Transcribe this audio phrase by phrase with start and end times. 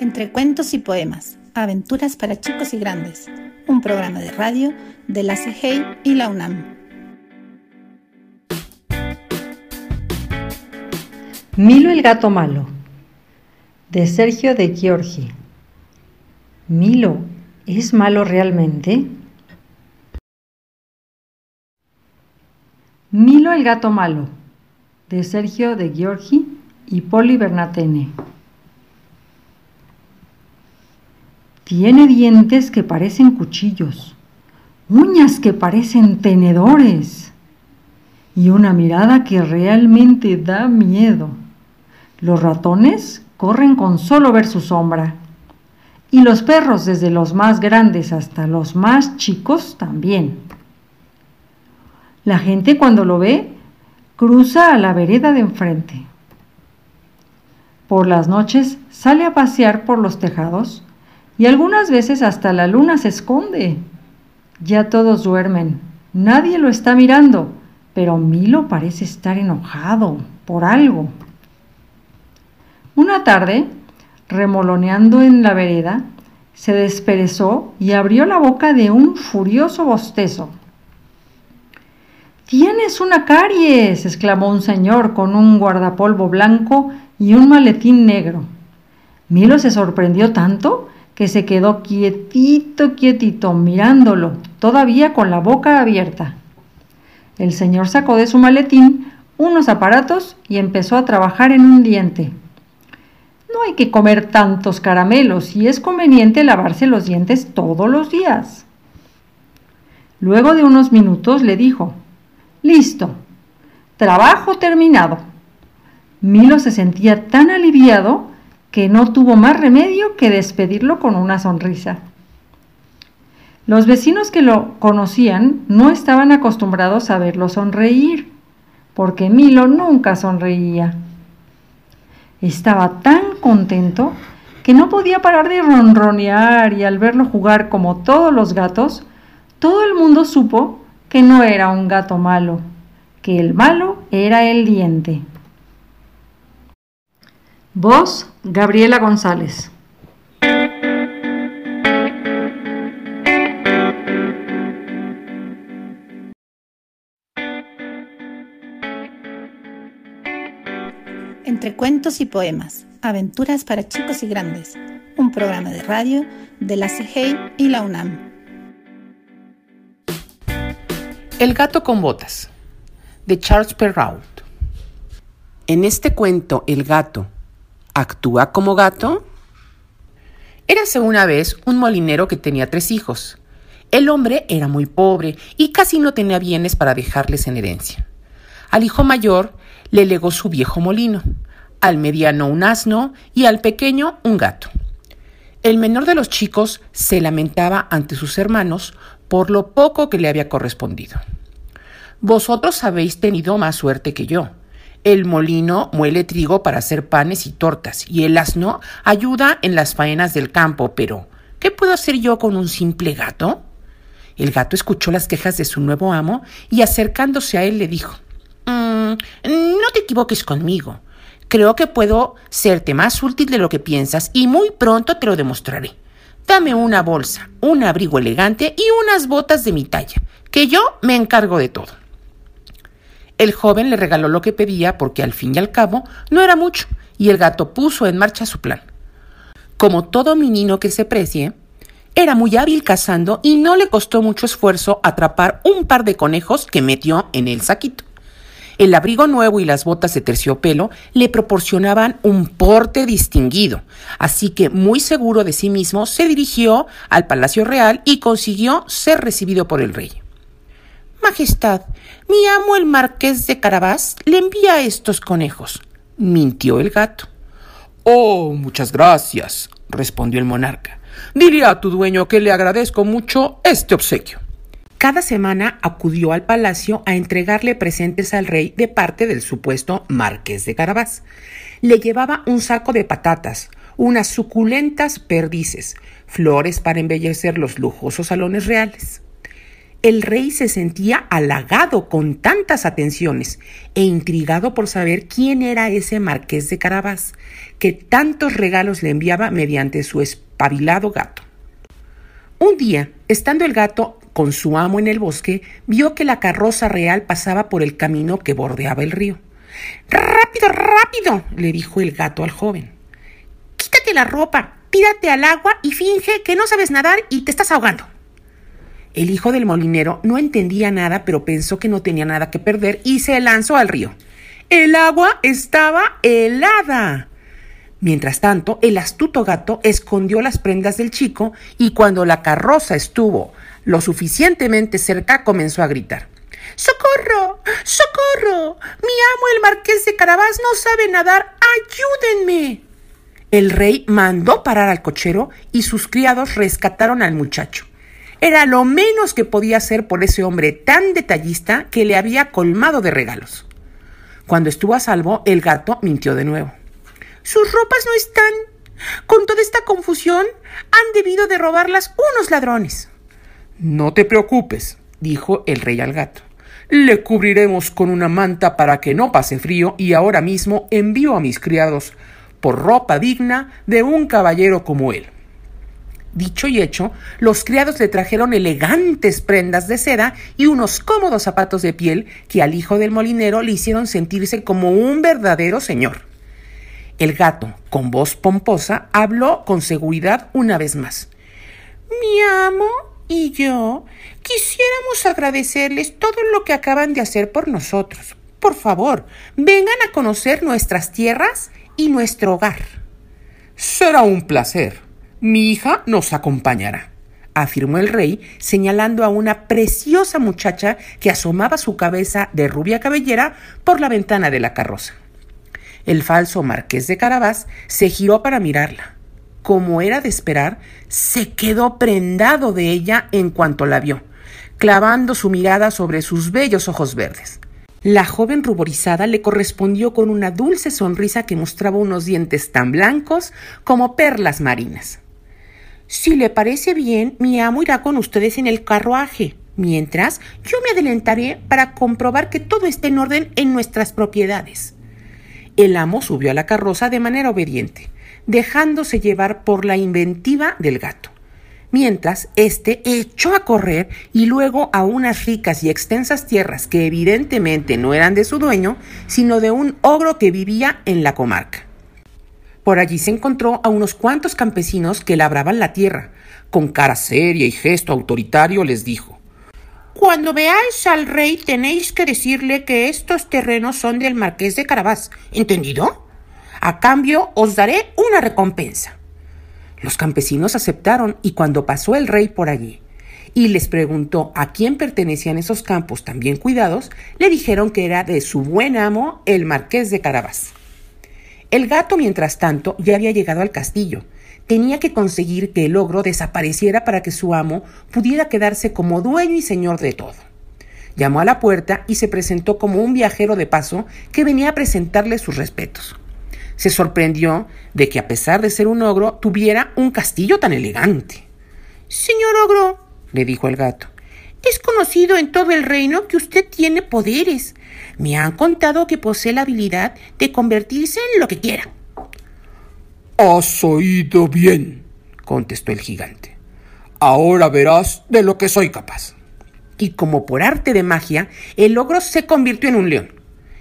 [0.00, 3.26] Entre cuentos y poemas, aventuras para chicos y grandes,
[3.66, 4.72] un programa de radio
[5.08, 6.64] de la CGI y la UNAM.
[11.58, 12.66] Milo el gato malo,
[13.90, 15.28] de Sergio de Giorgi.
[16.66, 17.18] Milo,
[17.66, 19.06] ¿es malo realmente?
[23.10, 24.30] Milo el gato malo,
[25.10, 26.46] de Sergio de Giorgi
[26.86, 28.29] y Poli Bernatene.
[31.70, 34.16] Tiene dientes que parecen cuchillos,
[34.88, 37.32] uñas que parecen tenedores
[38.34, 41.28] y una mirada que realmente da miedo.
[42.18, 45.14] Los ratones corren con solo ver su sombra
[46.10, 50.40] y los perros desde los más grandes hasta los más chicos también.
[52.24, 53.54] La gente cuando lo ve
[54.16, 56.04] cruza a la vereda de enfrente.
[57.86, 60.82] Por las noches sale a pasear por los tejados
[61.40, 63.78] y algunas veces hasta la luna se esconde.
[64.62, 65.80] Ya todos duermen,
[66.12, 67.50] nadie lo está mirando,
[67.94, 71.08] pero Milo parece estar enojado por algo.
[72.94, 73.68] Una tarde,
[74.28, 76.02] remoloneando en la vereda,
[76.52, 80.50] se desperezó y abrió la boca de un furioso bostezo.
[82.44, 88.44] Tienes una caries, exclamó un señor con un guardapolvo blanco y un maletín negro.
[89.30, 96.36] Milo se sorprendió tanto que se quedó quietito, quietito, mirándolo, todavía con la boca abierta.
[97.36, 102.32] El señor sacó de su maletín unos aparatos y empezó a trabajar en un diente.
[103.52, 108.64] No hay que comer tantos caramelos y es conveniente lavarse los dientes todos los días.
[110.20, 111.92] Luego de unos minutos le dijo,
[112.62, 113.10] Listo,
[113.98, 115.18] trabajo terminado.
[116.22, 118.29] Milo se sentía tan aliviado
[118.70, 121.98] que no tuvo más remedio que despedirlo con una sonrisa.
[123.66, 128.32] Los vecinos que lo conocían no estaban acostumbrados a verlo sonreír,
[128.94, 130.94] porque Milo nunca sonreía.
[132.40, 134.12] Estaba tan contento
[134.62, 139.04] que no podía parar de ronronear y al verlo jugar como todos los gatos,
[139.58, 142.60] todo el mundo supo que no era un gato malo,
[143.22, 145.22] que el malo era el diente.
[147.74, 149.70] Voz Gabriela González.
[161.44, 164.76] Entre cuentos y poemas, aventuras para chicos y grandes,
[165.16, 166.26] un programa de radio
[166.58, 168.18] de la CGI y la UNAM.
[171.38, 172.50] El gato con botas,
[173.26, 174.24] de Charles Perrault.
[175.68, 177.28] En este cuento, el gato,
[177.94, 179.26] ¿Actúa como gato?
[180.68, 183.38] Érase una vez un molinero que tenía tres hijos.
[183.90, 188.06] El hombre era muy pobre y casi no tenía bienes para dejarles en herencia.
[188.70, 189.52] Al hijo mayor
[189.90, 191.22] le legó su viejo molino,
[191.80, 194.70] al mediano un asno y al pequeño un gato.
[195.64, 198.94] El menor de los chicos se lamentaba ante sus hermanos
[199.26, 201.20] por lo poco que le había correspondido.
[202.20, 204.50] Vosotros habéis tenido más suerte que yo,
[205.04, 209.94] el molino muele trigo para hacer panes y tortas, y el asno ayuda en las
[209.94, 211.28] faenas del campo, pero
[211.58, 213.62] ¿qué puedo hacer yo con un simple gato?
[214.36, 218.18] El gato escuchó las quejas de su nuevo amo y acercándose a él le dijo
[218.66, 219.12] mm,
[219.44, 221.00] No te equivoques conmigo.
[221.48, 225.36] Creo que puedo serte más útil de lo que piensas y muy pronto te lo
[225.36, 225.96] demostraré.
[226.46, 231.16] Dame una bolsa, un abrigo elegante y unas botas de mi talla, que yo me
[231.16, 231.99] encargo de todo.
[233.40, 236.56] El joven le regaló lo que pedía porque al fin y al cabo no era
[236.56, 238.82] mucho, y el gato puso en marcha su plan.
[239.78, 241.54] Como todo menino que se precie,
[242.14, 246.66] era muy hábil cazando y no le costó mucho esfuerzo atrapar un par de conejos
[246.66, 248.04] que metió en el saquito.
[248.76, 253.80] El abrigo nuevo y las botas de terciopelo le proporcionaban un porte distinguido,
[254.18, 259.22] así que muy seguro de sí mismo se dirigió al Palacio Real y consiguió ser
[259.22, 260.20] recibido por el rey.
[261.30, 261.82] Majestad,
[262.28, 265.80] mi amo el marqués de Carabás le envía estos conejos,
[266.16, 267.28] mintió el gato.
[268.02, 270.98] Oh, muchas gracias, respondió el monarca.
[271.32, 274.40] Diré a tu dueño que le agradezco mucho este obsequio.
[274.98, 280.64] Cada semana acudió al palacio a entregarle presentes al rey de parte del supuesto marqués
[280.64, 281.22] de Carabás.
[281.80, 285.94] Le llevaba un saco de patatas, unas suculentas perdices,
[286.26, 289.22] flores para embellecer los lujosos salones reales.
[290.02, 293.58] El rey se sentía halagado con tantas atenciones
[293.94, 297.34] e intrigado por saber quién era ese marqués de Carabás,
[297.78, 301.42] que tantos regalos le enviaba mediante su espabilado gato.
[302.58, 306.88] Un día, estando el gato con su amo en el bosque, vio que la carroza
[306.88, 309.38] real pasaba por el camino que bordeaba el río.
[310.08, 312.90] Rápido, rápido, le dijo el gato al joven.
[313.76, 317.70] Quítate la ropa, tírate al agua y finge que no sabes nadar y te estás
[317.70, 318.06] ahogando.
[319.12, 323.00] El hijo del molinero no entendía nada, pero pensó que no tenía nada que perder
[323.04, 324.14] y se lanzó al río.
[324.68, 327.28] El agua estaba helada.
[328.00, 333.52] Mientras tanto, el astuto gato escondió las prendas del chico y cuando la carroza estuvo
[333.84, 336.28] lo suficientemente cerca comenzó a gritar.
[336.76, 337.60] ¡Socorro!
[337.82, 338.78] ¡Socorro!
[339.02, 341.56] Mi amo el marqués de Carabás no sabe nadar.
[342.38, 342.82] ¡Ayúdenme!
[343.50, 347.89] El rey mandó parar al cochero y sus criados rescataron al muchacho.
[348.40, 353.02] Era lo menos que podía hacer por ese hombre tan detallista que le había colmado
[353.02, 353.66] de regalos.
[354.46, 356.72] Cuando estuvo a salvo, el gato mintió de nuevo.
[357.42, 358.52] Sus ropas no están.
[359.26, 360.46] Con toda esta confusión,
[360.90, 363.10] han debido de robarlas unos ladrones.
[363.78, 366.42] No te preocupes, dijo el rey al gato.
[366.88, 371.40] Le cubriremos con una manta para que no pase frío y ahora mismo envío a
[371.40, 372.14] mis criados
[372.60, 375.28] por ropa digna de un caballero como él.
[376.32, 377.10] Dicho y hecho,
[377.40, 382.62] los criados le trajeron elegantes prendas de seda y unos cómodos zapatos de piel que
[382.62, 386.22] al hijo del molinero le hicieron sentirse como un verdadero señor.
[387.18, 391.28] El gato, con voz pomposa, habló con seguridad una vez más.
[392.08, 392.88] Mi amo
[393.26, 394.04] y yo
[394.42, 398.36] quisiéramos agradecerles todo lo que acaban de hacer por nosotros.
[398.60, 402.82] Por favor, vengan a conocer nuestras tierras y nuestro hogar.
[403.74, 405.00] Será un placer,
[405.40, 407.10] mi hija nos acompañará,
[407.54, 413.54] afirmó el rey, señalando a una preciosa muchacha que asomaba su cabeza de rubia cabellera
[413.82, 415.14] por la ventana de la carroza.
[416.04, 419.14] El falso marqués de Carabás se giró para mirarla.
[419.62, 420.78] Como era de esperar,
[421.08, 424.22] se quedó prendado de ella en cuanto la vio,
[424.76, 427.60] clavando su mirada sobre sus bellos ojos verdes.
[428.02, 433.52] La joven ruborizada le correspondió con una dulce sonrisa que mostraba unos dientes tan blancos
[433.84, 435.20] como perlas marinas.
[436.10, 439.54] Si le parece bien, mi amo irá con ustedes en el carruaje.
[439.76, 444.96] Mientras, yo me adelantaré para comprobar que todo esté en orden en nuestras propiedades.
[445.76, 448.10] El amo subió a la carroza de manera obediente,
[448.48, 451.30] dejándose llevar por la inventiva del gato.
[451.92, 457.96] Mientras, éste echó a correr y luego a unas ricas y extensas tierras que evidentemente
[457.98, 458.96] no eran de su dueño,
[459.28, 461.86] sino de un ogro que vivía en la comarca.
[462.84, 466.32] Por allí se encontró a unos cuantos campesinos que labraban la tierra.
[466.70, 469.38] Con cara seria y gesto autoritario les dijo
[470.14, 475.30] Cuando veáis al rey tenéis que decirle que estos terrenos son del marqués de Carabás.
[475.52, 476.26] ¿Entendido?
[476.80, 479.18] A cambio os daré una recompensa.
[480.00, 483.02] Los campesinos aceptaron y cuando pasó el rey por allí
[483.54, 488.24] y les preguntó a quién pertenecían esos campos tan bien cuidados, le dijeron que era
[488.24, 490.72] de su buen amo, el marqués de Carabás.
[491.70, 494.24] El gato, mientras tanto, ya había llegado al castillo.
[494.66, 499.54] Tenía que conseguir que el ogro desapareciera para que su amo pudiera quedarse como dueño
[499.54, 500.34] y señor de todo.
[501.16, 504.74] Llamó a la puerta y se presentó como un viajero de paso que venía a
[504.74, 506.16] presentarle sus respetos.
[506.76, 511.46] Se sorprendió de que a pesar de ser un ogro tuviera un castillo tan elegante.
[512.08, 512.98] Señor ogro,
[513.32, 514.08] le dijo el gato,
[514.62, 517.74] es conocido en todo el reino que usted tiene poderes.
[518.18, 521.88] Me han contado que posee la habilidad de convertirse en lo que quiera.
[523.38, 525.04] Has oído bien,
[525.44, 526.56] contestó el gigante.
[527.18, 529.34] Ahora verás de lo que soy capaz.
[529.98, 533.40] Y como por arte de magia, el ogro se convirtió en un león.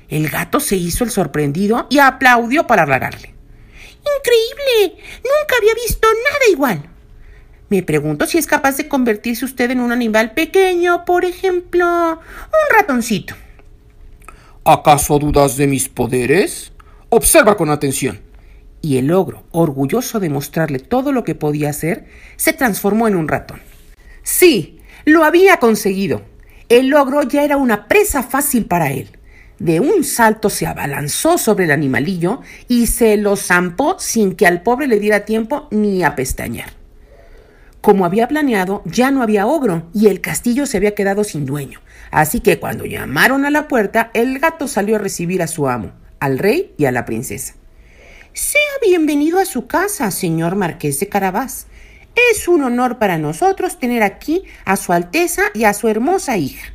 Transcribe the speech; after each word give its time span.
El 0.10 0.30
gato 0.30 0.60
se 0.60 0.76
hizo 0.76 1.04
el 1.04 1.12
sorprendido 1.12 1.88
y 1.90 2.00
aplaudió 2.00 2.68
para 2.68 2.84
halagarle. 2.84 3.34
¡Increíble! 4.18 5.02
Nunca 5.18 5.56
había 5.58 5.74
visto 5.76 6.08
nada 6.08 6.52
igual. 6.52 6.90
Me 7.70 7.84
pregunto 7.84 8.26
si 8.26 8.40
es 8.40 8.48
capaz 8.48 8.78
de 8.78 8.88
convertirse 8.88 9.46
usted 9.46 9.70
en 9.70 9.80
un 9.80 9.92
animal 9.92 10.32
pequeño, 10.32 11.06
por 11.06 11.24
ejemplo, 11.24 11.86
un 12.14 12.78
ratoncito. 12.78 13.36
¿Acaso 14.66 15.20
dudas 15.20 15.56
de 15.56 15.68
mis 15.68 15.88
poderes? 15.88 16.72
Observa 17.10 17.58
con 17.58 17.70
atención. 17.70 18.22
Y 18.82 18.98
el 18.98 19.12
ogro, 19.12 19.44
orgulloso 19.52 20.20
de 20.20 20.30
mostrarle 20.30 20.80
todo 20.80 21.12
lo 21.12 21.24
que 21.24 21.36
podía 21.36 21.70
hacer, 21.70 22.06
se 22.38 22.54
transformó 22.54 23.08
en 23.08 23.16
un 23.16 23.28
ratón. 23.28 23.62
Sí, 24.24 24.80
lo 25.06 25.24
había 25.24 25.58
conseguido. 25.58 26.24
El 26.70 26.94
ogro 26.96 27.22
ya 27.24 27.44
era 27.44 27.58
una 27.58 27.88
presa 27.88 28.24
fácil 28.24 28.66
para 28.66 28.92
él. 28.92 29.18
De 29.60 29.80
un 29.80 30.04
salto 30.04 30.50
se 30.50 30.66
abalanzó 30.66 31.38
sobre 31.38 31.66
el 31.66 31.72
animalillo 31.72 32.42
y 32.68 32.88
se 32.88 33.18
lo 33.18 33.36
zampó 33.36 33.98
sin 34.00 34.36
que 34.36 34.48
al 34.48 34.64
pobre 34.64 34.88
le 34.88 35.00
diera 35.00 35.26
tiempo 35.26 35.68
ni 35.70 36.04
a 36.04 36.16
pestañear. 36.16 36.79
Como 37.82 38.06
había 38.06 38.28
planeado, 38.28 38.82
ya 38.86 39.10
no 39.10 39.22
había 39.22 39.48
ogro 39.48 39.90
y 39.94 40.08
el 40.08 40.20
castillo 40.20 40.66
se 40.66 40.78
había 40.78 40.96
quedado 40.96 41.24
sin 41.24 41.46
dueño. 41.46 41.80
Así 42.12 42.42
que 42.42 42.60
cuando 42.60 42.86
llamaron 42.86 43.46
a 43.46 43.52
la 43.52 43.68
puerta, 43.70 44.12
el 44.14 44.40
gato 44.40 44.68
salió 44.68 44.98
a 44.98 45.00
recibir 45.00 45.42
a 45.42 45.48
su 45.48 45.70
amo, 45.70 45.94
al 46.20 46.40
rey 46.40 46.74
y 46.78 46.86
a 46.86 46.92
la 46.92 47.06
princesa. 47.06 47.56
Sea 48.34 48.62
bienvenido 48.82 49.40
a 49.40 49.46
su 49.46 49.68
casa, 49.68 50.12
señor 50.12 50.56
marqués 50.56 51.00
de 51.00 51.08
Carabás. 51.08 51.68
Es 52.32 52.48
un 52.50 52.64
honor 52.64 53.00
para 53.00 53.18
nosotros 53.18 53.80
tener 53.80 54.04
aquí 54.04 54.44
a 54.66 54.76
Su 54.76 54.92
Alteza 54.92 55.44
y 55.54 55.64
a 55.64 55.74
su 55.74 55.88
hermosa 55.88 56.38
hija. 56.38 56.74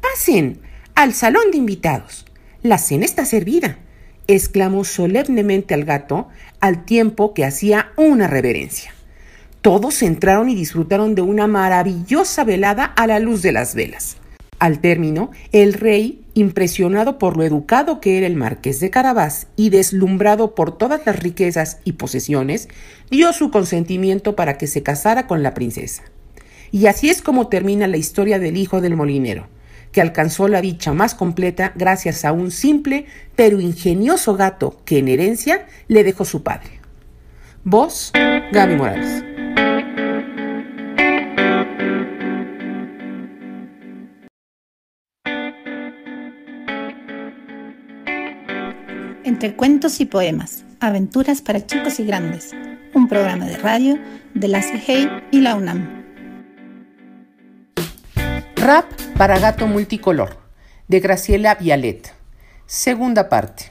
Pasen 0.00 0.60
al 0.94 1.12
salón 1.12 1.50
de 1.50 1.58
invitados. 1.58 2.24
La 2.62 2.78
cena 2.78 3.04
está 3.04 3.26
servida, 3.26 3.78
exclamó 4.26 4.84
solemnemente 4.84 5.74
al 5.74 5.84
gato 5.84 6.28
al 6.60 6.84
tiempo 6.84 7.34
que 7.34 7.44
hacía 7.44 7.92
una 7.96 8.26
reverencia. 8.26 8.94
Todos 9.68 10.02
entraron 10.02 10.48
y 10.48 10.54
disfrutaron 10.54 11.14
de 11.14 11.20
una 11.20 11.46
maravillosa 11.46 12.42
velada 12.42 12.84
a 12.84 13.06
la 13.06 13.18
luz 13.18 13.42
de 13.42 13.52
las 13.52 13.74
velas. 13.74 14.16
Al 14.58 14.78
término, 14.78 15.30
el 15.52 15.74
rey, 15.74 16.24
impresionado 16.32 17.18
por 17.18 17.36
lo 17.36 17.44
educado 17.44 18.00
que 18.00 18.16
era 18.16 18.26
el 18.26 18.34
marqués 18.34 18.80
de 18.80 18.88
Carabás 18.88 19.48
y 19.56 19.68
deslumbrado 19.68 20.54
por 20.54 20.78
todas 20.78 21.02
las 21.04 21.18
riquezas 21.18 21.80
y 21.84 21.92
posesiones, 21.92 22.70
dio 23.10 23.30
su 23.34 23.50
consentimiento 23.50 24.34
para 24.36 24.56
que 24.56 24.66
se 24.66 24.82
casara 24.82 25.26
con 25.26 25.42
la 25.42 25.52
princesa. 25.52 26.02
Y 26.70 26.86
así 26.86 27.10
es 27.10 27.20
como 27.20 27.48
termina 27.48 27.86
la 27.88 27.98
historia 27.98 28.38
del 28.38 28.56
hijo 28.56 28.80
del 28.80 28.96
molinero, 28.96 29.48
que 29.92 30.00
alcanzó 30.00 30.48
la 30.48 30.62
dicha 30.62 30.94
más 30.94 31.14
completa 31.14 31.74
gracias 31.76 32.24
a 32.24 32.32
un 32.32 32.52
simple 32.52 33.04
pero 33.36 33.60
ingenioso 33.60 34.34
gato 34.34 34.80
que 34.86 34.96
en 34.96 35.08
herencia 35.08 35.66
le 35.88 36.04
dejó 36.04 36.24
su 36.24 36.42
padre. 36.42 36.80
Vos, 37.64 38.12
Gaby 38.50 38.76
Morales. 38.76 39.27
Entre 49.38 49.54
cuentos 49.54 50.00
y 50.00 50.04
poemas, 50.04 50.64
aventuras 50.80 51.42
para 51.42 51.64
chicos 51.64 52.00
y 52.00 52.04
grandes, 52.04 52.50
un 52.92 53.06
programa 53.06 53.46
de 53.46 53.56
radio 53.56 53.96
de 54.34 54.48
la 54.48 54.60
CGI 54.60 55.08
y 55.30 55.42
la 55.42 55.54
UNAM. 55.54 56.04
Rap 58.56 58.90
para 59.16 59.38
gato 59.38 59.68
multicolor, 59.68 60.38
de 60.88 60.98
Graciela 60.98 61.54
Vialet. 61.54 62.12
Segunda 62.66 63.28
parte. 63.28 63.70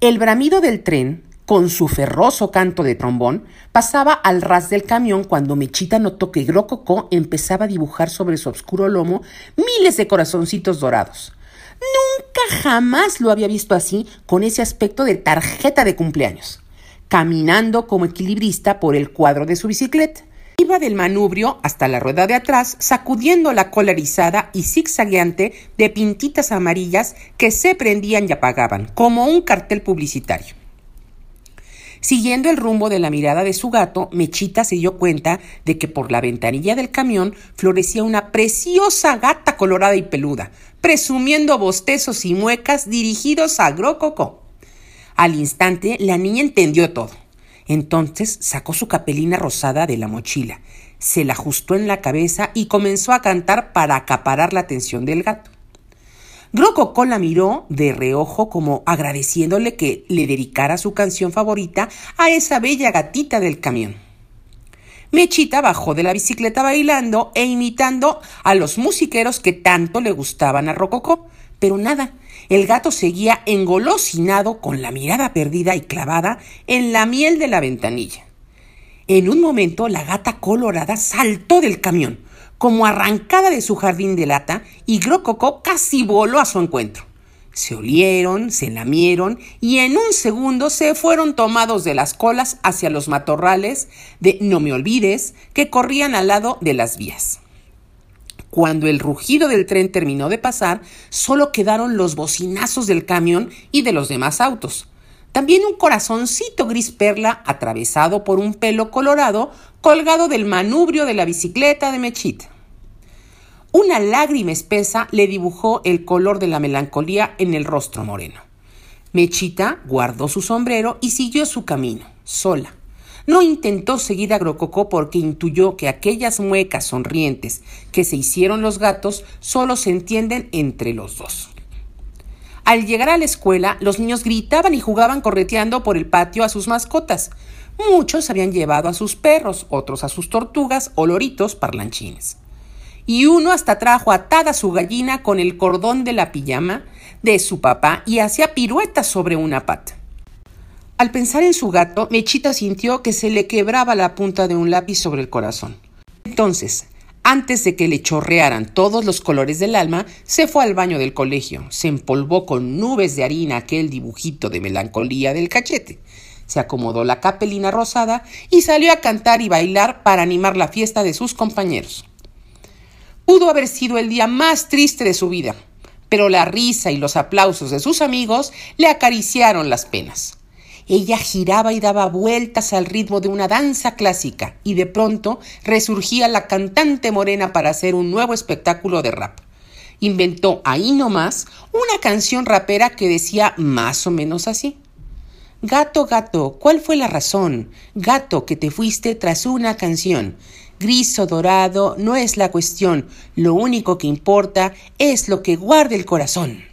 El 0.00 0.18
bramido 0.18 0.62
del 0.62 0.82
tren, 0.82 1.24
con 1.44 1.68
su 1.68 1.86
ferroso 1.86 2.50
canto 2.50 2.82
de 2.82 2.94
trombón, 2.94 3.44
pasaba 3.72 4.14
al 4.14 4.40
ras 4.40 4.70
del 4.70 4.84
camión 4.84 5.24
cuando 5.24 5.54
Mechita 5.54 5.98
notó 5.98 6.32
que 6.32 6.44
Grococó 6.44 7.08
empezaba 7.10 7.66
a 7.66 7.68
dibujar 7.68 8.08
sobre 8.08 8.38
su 8.38 8.48
oscuro 8.48 8.88
lomo 8.88 9.20
miles 9.54 9.98
de 9.98 10.08
corazoncitos 10.08 10.80
dorados. 10.80 11.34
Nunca 11.80 12.62
jamás 12.62 13.20
lo 13.20 13.30
había 13.30 13.48
visto 13.48 13.74
así, 13.74 14.06
con 14.26 14.42
ese 14.42 14.62
aspecto 14.62 15.04
de 15.04 15.16
tarjeta 15.16 15.84
de 15.84 15.96
cumpleaños, 15.96 16.60
caminando 17.08 17.86
como 17.86 18.04
equilibrista 18.04 18.80
por 18.80 18.94
el 18.94 19.10
cuadro 19.10 19.46
de 19.46 19.56
su 19.56 19.68
bicicleta. 19.68 20.22
Iba 20.58 20.78
del 20.78 20.94
manubrio 20.94 21.58
hasta 21.62 21.88
la 21.88 22.00
rueda 22.00 22.26
de 22.26 22.34
atrás, 22.34 22.76
sacudiendo 22.80 23.54
la 23.54 23.70
cola 23.70 23.92
erizada 23.92 24.50
y 24.52 24.64
zigzagueante 24.64 25.54
de 25.78 25.88
pintitas 25.88 26.52
amarillas 26.52 27.16
que 27.38 27.50
se 27.50 27.74
prendían 27.74 28.28
y 28.28 28.32
apagaban, 28.32 28.90
como 28.94 29.24
un 29.24 29.40
cartel 29.40 29.80
publicitario. 29.80 30.54
Siguiendo 32.02 32.48
el 32.48 32.56
rumbo 32.56 32.88
de 32.88 32.98
la 32.98 33.10
mirada 33.10 33.44
de 33.44 33.52
su 33.52 33.68
gato, 33.68 34.08
Mechita 34.12 34.64
se 34.64 34.76
dio 34.76 34.96
cuenta 34.96 35.38
de 35.66 35.76
que 35.76 35.86
por 35.86 36.10
la 36.10 36.22
ventanilla 36.22 36.74
del 36.74 36.90
camión 36.90 37.34
florecía 37.54 38.02
una 38.02 38.32
preciosa 38.32 39.18
gata 39.18 39.58
colorada 39.58 39.94
y 39.96 40.02
peluda, 40.02 40.50
presumiendo 40.80 41.58
bostezos 41.58 42.24
y 42.24 42.34
muecas 42.34 42.88
dirigidos 42.88 43.60
a 43.60 43.70
Grococó. 43.70 44.42
Al 45.16 45.34
instante, 45.34 45.96
la 46.00 46.16
niña 46.16 46.42
entendió 46.42 46.92
todo. 46.92 47.10
Entonces 47.66 48.38
sacó 48.40 48.72
su 48.72 48.88
capelina 48.88 49.36
rosada 49.36 49.86
de 49.86 49.96
la 49.96 50.08
mochila, 50.08 50.60
se 50.98 51.24
la 51.24 51.34
ajustó 51.34 51.76
en 51.76 51.86
la 51.86 52.00
cabeza 52.00 52.50
y 52.52 52.66
comenzó 52.66 53.12
a 53.12 53.22
cantar 53.22 53.72
para 53.72 53.96
acaparar 53.96 54.52
la 54.52 54.60
atención 54.60 55.04
del 55.04 55.22
gato. 55.22 55.50
Grococó 56.52 57.04
la 57.04 57.20
miró 57.20 57.66
de 57.68 57.92
reojo 57.92 58.48
como 58.48 58.82
agradeciéndole 58.86 59.76
que 59.76 60.04
le 60.08 60.26
dedicara 60.26 60.78
su 60.78 60.94
canción 60.94 61.30
favorita 61.30 61.88
a 62.16 62.30
esa 62.30 62.58
bella 62.58 62.90
gatita 62.90 63.38
del 63.38 63.60
camión. 63.60 64.09
Mechita 65.12 65.60
bajó 65.60 65.94
de 65.94 66.04
la 66.04 66.12
bicicleta 66.12 66.62
bailando 66.62 67.32
e 67.34 67.44
imitando 67.44 68.20
a 68.44 68.54
los 68.54 68.78
musiqueros 68.78 69.40
que 69.40 69.52
tanto 69.52 70.00
le 70.00 70.12
gustaban 70.12 70.68
a 70.68 70.72
Rococó, 70.72 71.26
pero 71.58 71.78
nada, 71.78 72.12
el 72.48 72.66
gato 72.66 72.92
seguía 72.92 73.42
engolosinado 73.46 74.60
con 74.60 74.82
la 74.82 74.92
mirada 74.92 75.32
perdida 75.32 75.74
y 75.74 75.80
clavada 75.80 76.38
en 76.68 76.92
la 76.92 77.06
miel 77.06 77.38
de 77.40 77.48
la 77.48 77.60
ventanilla. 77.60 78.24
En 79.08 79.28
un 79.28 79.40
momento 79.40 79.88
la 79.88 80.04
gata 80.04 80.38
colorada 80.38 80.96
saltó 80.96 81.60
del 81.60 81.80
camión, 81.80 82.20
como 82.58 82.86
arrancada 82.86 83.50
de 83.50 83.62
su 83.62 83.74
jardín 83.74 84.14
de 84.14 84.26
lata, 84.26 84.62
y 84.86 85.00
Grococó 85.00 85.62
casi 85.62 86.04
voló 86.04 86.38
a 86.38 86.44
su 86.44 86.60
encuentro. 86.60 87.09
Se 87.52 87.74
olieron, 87.74 88.50
se 88.50 88.70
lamieron 88.70 89.38
y 89.60 89.78
en 89.78 89.96
un 89.96 90.12
segundo 90.12 90.70
se 90.70 90.94
fueron 90.94 91.34
tomados 91.34 91.82
de 91.84 91.94
las 91.94 92.14
colas 92.14 92.58
hacia 92.62 92.90
los 92.90 93.08
matorrales 93.08 93.88
de 94.20 94.38
No 94.40 94.60
me 94.60 94.72
olvides 94.72 95.34
que 95.52 95.68
corrían 95.68 96.14
al 96.14 96.28
lado 96.28 96.58
de 96.60 96.74
las 96.74 96.96
vías. 96.96 97.40
Cuando 98.50 98.86
el 98.86 98.98
rugido 98.98 99.48
del 99.48 99.66
tren 99.66 99.92
terminó 99.92 100.28
de 100.28 100.38
pasar, 100.38 100.80
solo 101.08 101.52
quedaron 101.52 101.96
los 101.96 102.16
bocinazos 102.16 102.86
del 102.86 103.04
camión 103.04 103.50
y 103.70 103.82
de 103.82 103.92
los 103.92 104.08
demás 104.08 104.40
autos. 104.40 104.88
También 105.32 105.62
un 105.64 105.76
corazoncito 105.76 106.66
gris 106.66 106.90
perla 106.90 107.42
atravesado 107.46 108.24
por 108.24 108.40
un 108.40 108.54
pelo 108.54 108.90
colorado 108.90 109.52
colgado 109.80 110.26
del 110.26 110.44
manubrio 110.44 111.06
de 111.06 111.14
la 111.14 111.24
bicicleta 111.24 111.92
de 111.92 112.00
Mechita. 112.00 112.48
Una 113.72 114.00
lágrima 114.00 114.50
espesa 114.50 115.06
le 115.12 115.28
dibujó 115.28 115.80
el 115.84 116.04
color 116.04 116.40
de 116.40 116.48
la 116.48 116.58
melancolía 116.58 117.36
en 117.38 117.54
el 117.54 117.64
rostro 117.64 118.04
moreno. 118.04 118.40
Mechita 119.12 119.78
guardó 119.86 120.26
su 120.26 120.42
sombrero 120.42 120.98
y 121.00 121.10
siguió 121.10 121.46
su 121.46 121.64
camino, 121.64 122.04
sola. 122.24 122.74
No 123.28 123.42
intentó 123.42 123.98
seguir 123.98 124.34
a 124.34 124.38
Grococó 124.38 124.88
porque 124.88 125.18
intuyó 125.18 125.76
que 125.76 125.86
aquellas 125.86 126.40
muecas 126.40 126.84
sonrientes 126.84 127.62
que 127.92 128.02
se 128.02 128.16
hicieron 128.16 128.60
los 128.60 128.80
gatos 128.80 129.24
solo 129.38 129.76
se 129.76 129.90
entienden 129.90 130.48
entre 130.50 130.92
los 130.92 131.16
dos. 131.18 131.50
Al 132.64 132.86
llegar 132.86 133.08
a 133.08 133.18
la 133.18 133.24
escuela, 133.24 133.76
los 133.80 134.00
niños 134.00 134.24
gritaban 134.24 134.74
y 134.74 134.80
jugaban 134.80 135.20
correteando 135.20 135.84
por 135.84 135.96
el 135.96 136.06
patio 136.06 136.42
a 136.42 136.48
sus 136.48 136.66
mascotas. 136.66 137.30
Muchos 137.88 138.30
habían 138.30 138.50
llevado 138.50 138.88
a 138.88 138.94
sus 138.94 139.14
perros, 139.14 139.66
otros 139.70 140.02
a 140.02 140.08
sus 140.08 140.28
tortugas 140.28 140.90
o 140.96 141.06
loritos 141.06 141.54
parlanchines. 141.54 142.39
Y 143.10 143.26
uno 143.26 143.50
hasta 143.50 143.80
trajo 143.80 144.12
atada 144.12 144.52
su 144.52 144.70
gallina 144.70 145.24
con 145.24 145.40
el 145.40 145.56
cordón 145.56 146.04
de 146.04 146.12
la 146.12 146.30
pijama 146.30 146.84
de 147.22 147.40
su 147.40 147.60
papá 147.60 148.04
y 148.06 148.20
hacía 148.20 148.54
piruetas 148.54 149.08
sobre 149.08 149.34
una 149.34 149.66
pata. 149.66 149.96
Al 150.96 151.10
pensar 151.10 151.42
en 151.42 151.52
su 151.52 151.70
gato, 151.70 152.06
Mechita 152.12 152.54
sintió 152.54 153.02
que 153.02 153.12
se 153.12 153.30
le 153.30 153.48
quebraba 153.48 153.96
la 153.96 154.14
punta 154.14 154.46
de 154.46 154.54
un 154.54 154.70
lápiz 154.70 154.94
sobre 154.94 155.22
el 155.22 155.28
corazón. 155.28 155.76
Entonces, 156.22 156.86
antes 157.24 157.64
de 157.64 157.74
que 157.74 157.88
le 157.88 158.00
chorrearan 158.00 158.66
todos 158.66 159.04
los 159.04 159.20
colores 159.20 159.58
del 159.58 159.74
alma, 159.74 160.06
se 160.22 160.46
fue 160.46 160.62
al 160.62 160.74
baño 160.74 161.00
del 161.00 161.12
colegio, 161.12 161.66
se 161.70 161.88
empolvó 161.88 162.46
con 162.46 162.78
nubes 162.78 163.16
de 163.16 163.24
harina 163.24 163.56
aquel 163.56 163.90
dibujito 163.90 164.50
de 164.50 164.60
melancolía 164.60 165.34
del 165.34 165.48
cachete, 165.48 165.98
se 166.46 166.60
acomodó 166.60 167.02
la 167.02 167.18
capelina 167.18 167.72
rosada 167.72 168.22
y 168.50 168.62
salió 168.62 168.92
a 168.92 169.00
cantar 169.00 169.42
y 169.42 169.48
bailar 169.48 170.04
para 170.04 170.22
animar 170.22 170.56
la 170.56 170.68
fiesta 170.68 171.02
de 171.02 171.12
sus 171.12 171.34
compañeros. 171.34 172.04
Pudo 173.30 173.48
haber 173.48 173.68
sido 173.68 173.96
el 173.96 174.08
día 174.08 174.26
más 174.26 174.68
triste 174.68 175.04
de 175.04 175.14
su 175.14 175.28
vida, 175.28 175.54
pero 176.08 176.28
la 176.28 176.46
risa 176.46 176.90
y 176.90 176.96
los 176.96 177.14
aplausos 177.14 177.70
de 177.70 177.78
sus 177.78 178.02
amigos 178.02 178.52
le 178.76 178.88
acariciaron 178.88 179.70
las 179.70 179.86
penas. 179.86 180.38
Ella 180.88 181.16
giraba 181.16 181.72
y 181.72 181.78
daba 181.78 182.06
vueltas 182.06 182.72
al 182.72 182.86
ritmo 182.86 183.20
de 183.20 183.28
una 183.28 183.46
danza 183.46 183.94
clásica 183.94 184.56
y 184.64 184.74
de 184.74 184.86
pronto 184.86 185.38
resurgía 185.62 186.26
la 186.26 186.48
cantante 186.48 187.12
morena 187.12 187.52
para 187.52 187.70
hacer 187.70 187.94
un 187.94 188.10
nuevo 188.10 188.34
espectáculo 188.34 189.00
de 189.00 189.12
rap. 189.12 189.38
Inventó 190.00 190.60
ahí 190.64 190.90
nomás 190.90 191.46
una 191.72 192.00
canción 192.00 192.46
rapera 192.46 192.90
que 192.90 193.08
decía 193.08 193.54
más 193.56 194.08
o 194.08 194.10
menos 194.10 194.48
así. 194.48 194.76
Gato, 195.62 196.06
gato, 196.06 196.56
¿cuál 196.58 196.80
fue 196.80 196.96
la 196.96 197.06
razón? 197.06 197.70
Gato, 197.94 198.46
que 198.46 198.56
te 198.56 198.70
fuiste 198.70 199.14
tras 199.14 199.46
una 199.46 199.76
canción. 199.76 200.36
Gris 200.80 201.18
o 201.18 201.26
dorado 201.26 201.94
no 201.98 202.16
es 202.16 202.38
la 202.38 202.50
cuestión, 202.50 203.06
lo 203.36 203.52
único 203.52 203.98
que 203.98 204.06
importa 204.06 204.72
es 204.96 205.28
lo 205.28 205.42
que 205.42 205.56
guarde 205.56 205.94
el 205.94 206.06
corazón. 206.06 206.64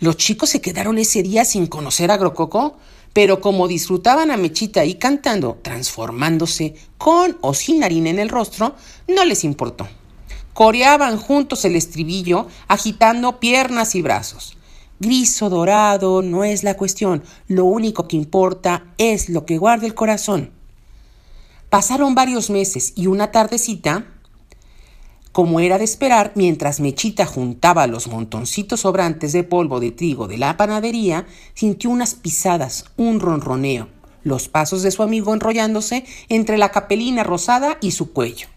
Los 0.00 0.16
chicos 0.16 0.48
se 0.50 0.60
quedaron 0.60 0.98
ese 0.98 1.22
día 1.22 1.44
sin 1.44 1.68
conocer 1.68 2.10
a 2.10 2.16
Grococó, 2.16 2.76
pero 3.12 3.40
como 3.40 3.68
disfrutaban 3.68 4.32
a 4.32 4.36
Mechita 4.36 4.80
ahí 4.80 4.96
cantando, 4.96 5.60
transformándose 5.62 6.74
con 6.98 7.38
o 7.42 7.54
sin 7.54 7.84
harina 7.84 8.10
en 8.10 8.18
el 8.18 8.28
rostro, 8.28 8.74
no 9.06 9.24
les 9.24 9.44
importó. 9.44 9.86
Coreaban 10.52 11.16
juntos 11.16 11.64
el 11.64 11.76
estribillo, 11.76 12.48
agitando 12.66 13.38
piernas 13.38 13.94
y 13.94 14.02
brazos. 14.02 14.56
Gris 14.98 15.40
o 15.42 15.48
dorado 15.48 16.22
no 16.22 16.42
es 16.42 16.64
la 16.64 16.76
cuestión, 16.76 17.22
lo 17.46 17.66
único 17.66 18.08
que 18.08 18.16
importa 18.16 18.94
es 18.98 19.28
lo 19.28 19.46
que 19.46 19.58
guarda 19.58 19.86
el 19.86 19.94
corazón. 19.94 20.57
Pasaron 21.70 22.14
varios 22.14 22.48
meses 22.48 22.92
y 22.96 23.08
una 23.08 23.30
tardecita, 23.30 24.06
como 25.32 25.60
era 25.60 25.76
de 25.76 25.84
esperar, 25.84 26.32
mientras 26.34 26.80
Mechita 26.80 27.26
juntaba 27.26 27.86
los 27.86 28.08
montoncitos 28.08 28.80
sobrantes 28.80 29.32
de 29.32 29.44
polvo 29.44 29.78
de 29.78 29.90
trigo 29.90 30.28
de 30.28 30.38
la 30.38 30.56
panadería, 30.56 31.26
sintió 31.54 31.90
unas 31.90 32.14
pisadas, 32.14 32.86
un 32.96 33.20
ronroneo, 33.20 33.88
los 34.24 34.48
pasos 34.48 34.82
de 34.82 34.90
su 34.90 35.02
amigo 35.02 35.34
enrollándose 35.34 36.04
entre 36.30 36.56
la 36.56 36.70
capelina 36.70 37.22
rosada 37.22 37.76
y 37.82 37.90
su 37.90 38.12
cuello. 38.12 38.48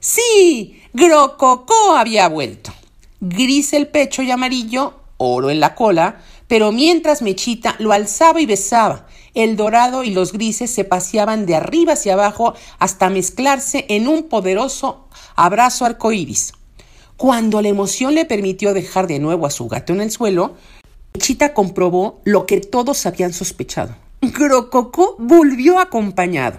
Sí, 0.00 0.80
Grococó 0.94 1.94
había 1.94 2.28
vuelto. 2.28 2.72
Gris 3.20 3.74
el 3.74 3.88
pecho 3.88 4.22
y 4.22 4.30
amarillo, 4.30 4.94
oro 5.18 5.50
en 5.50 5.60
la 5.60 5.74
cola, 5.74 6.22
pero 6.50 6.72
mientras 6.72 7.22
Mechita 7.22 7.76
lo 7.78 7.92
alzaba 7.92 8.40
y 8.40 8.46
besaba, 8.46 9.06
el 9.34 9.56
dorado 9.56 10.02
y 10.02 10.10
los 10.10 10.32
grises 10.32 10.68
se 10.68 10.82
paseaban 10.82 11.46
de 11.46 11.54
arriba 11.54 11.92
hacia 11.92 12.14
abajo 12.14 12.54
hasta 12.80 13.08
mezclarse 13.08 13.86
en 13.88 14.08
un 14.08 14.24
poderoso 14.24 15.06
abrazo 15.36 15.84
arcoíris. 15.84 16.54
Cuando 17.16 17.62
la 17.62 17.68
emoción 17.68 18.16
le 18.16 18.24
permitió 18.24 18.74
dejar 18.74 19.06
de 19.06 19.20
nuevo 19.20 19.46
a 19.46 19.50
su 19.50 19.68
gato 19.68 19.92
en 19.92 20.00
el 20.00 20.10
suelo, 20.10 20.56
Mechita 21.14 21.54
comprobó 21.54 22.20
lo 22.24 22.46
que 22.46 22.60
todos 22.60 23.06
habían 23.06 23.32
sospechado. 23.32 23.94
Grococó 24.20 25.14
volvió 25.20 25.78
acompañado. 25.78 26.58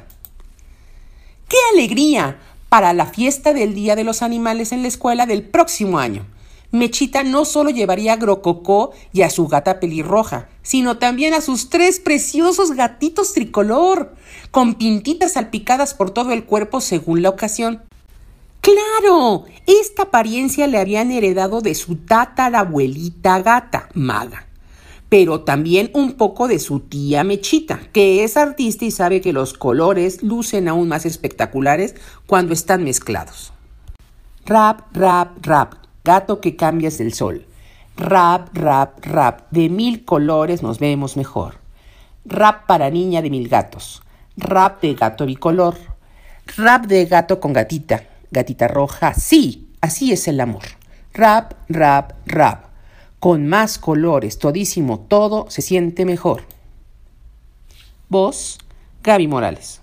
¡Qué 1.49 1.57
alegría! 1.73 2.39
para 2.69 2.93
la 2.93 3.05
fiesta 3.07 3.51
del 3.51 3.75
Día 3.75 3.97
de 3.97 4.05
los 4.05 4.21
Animales 4.21 4.71
en 4.71 4.83
la 4.83 4.87
escuela 4.87 5.25
del 5.25 5.43
próximo 5.43 5.99
año. 5.99 6.25
Mechita 6.71 7.23
no 7.23 7.43
solo 7.45 7.69
llevaría 7.69 8.13
a 8.13 8.17
Grococó 8.17 8.91
y 9.11 9.23
a 9.23 9.29
su 9.29 9.47
gata 9.47 9.79
pelirroja, 9.79 10.47
sino 10.61 10.97
también 10.97 11.33
a 11.33 11.41
sus 11.41 11.69
tres 11.69 11.99
preciosos 11.99 12.71
gatitos 12.71 13.33
tricolor, 13.33 14.15
con 14.51 14.75
pintitas 14.75 15.33
salpicadas 15.33 15.93
por 15.93 16.11
todo 16.11 16.31
el 16.31 16.45
cuerpo 16.45 16.79
según 16.79 17.21
la 17.21 17.29
ocasión. 17.29 17.81
¡Claro! 18.61 19.45
Esta 19.67 20.03
apariencia 20.03 20.67
le 20.67 20.77
habían 20.77 21.11
heredado 21.11 21.61
de 21.61 21.75
su 21.75 21.95
tatarabuelita 21.95 23.41
gata, 23.41 23.89
Maga 23.93 24.47
pero 25.11 25.41
también 25.41 25.91
un 25.93 26.13
poco 26.13 26.47
de 26.47 26.57
su 26.57 26.79
tía 26.79 27.25
Mechita, 27.25 27.81
que 27.91 28.23
es 28.23 28.37
artista 28.37 28.85
y 28.85 28.91
sabe 28.91 29.19
que 29.19 29.33
los 29.33 29.51
colores 29.53 30.23
lucen 30.23 30.69
aún 30.69 30.87
más 30.87 31.05
espectaculares 31.05 31.95
cuando 32.27 32.53
están 32.53 32.85
mezclados. 32.85 33.51
Rap, 34.45 34.95
rap, 34.95 35.45
rap, 35.45 35.73
gato 36.03 36.41
que 36.41 36.55
cambias 36.55 36.97
del 36.97 37.13
sol. 37.13 37.45
Rap, 37.97 38.49
rap, 38.53 39.05
rap, 39.05 39.51
de 39.51 39.69
mil 39.69 40.05
colores 40.05 40.63
nos 40.63 40.79
vemos 40.79 41.17
mejor. 41.17 41.55
Rap 42.25 42.65
para 42.67 42.89
niña 42.89 43.21
de 43.21 43.29
mil 43.29 43.47
gatos. 43.47 44.01
Rap 44.37 44.81
de 44.81 44.93
gato 44.93 45.25
bicolor. 45.25 45.75
Rap 46.57 46.85
de 46.85 47.05
gato 47.05 47.39
con 47.39 47.53
gatita. 47.53 48.03
Gatita 48.31 48.67
roja. 48.67 49.13
Sí, 49.13 49.69
así 49.81 50.11
es 50.11 50.27
el 50.27 50.39
amor. 50.39 50.63
Rap, 51.13 51.53
rap, 51.67 52.13
rap 52.25 52.71
con 53.21 53.45
más 53.47 53.77
colores, 53.77 54.39
todísimo, 54.39 55.01
todo 55.01 55.45
se 55.51 55.61
siente 55.61 56.05
mejor. 56.05 56.41
Voz, 58.09 58.57
Gaby 59.03 59.27
Morales. 59.27 59.80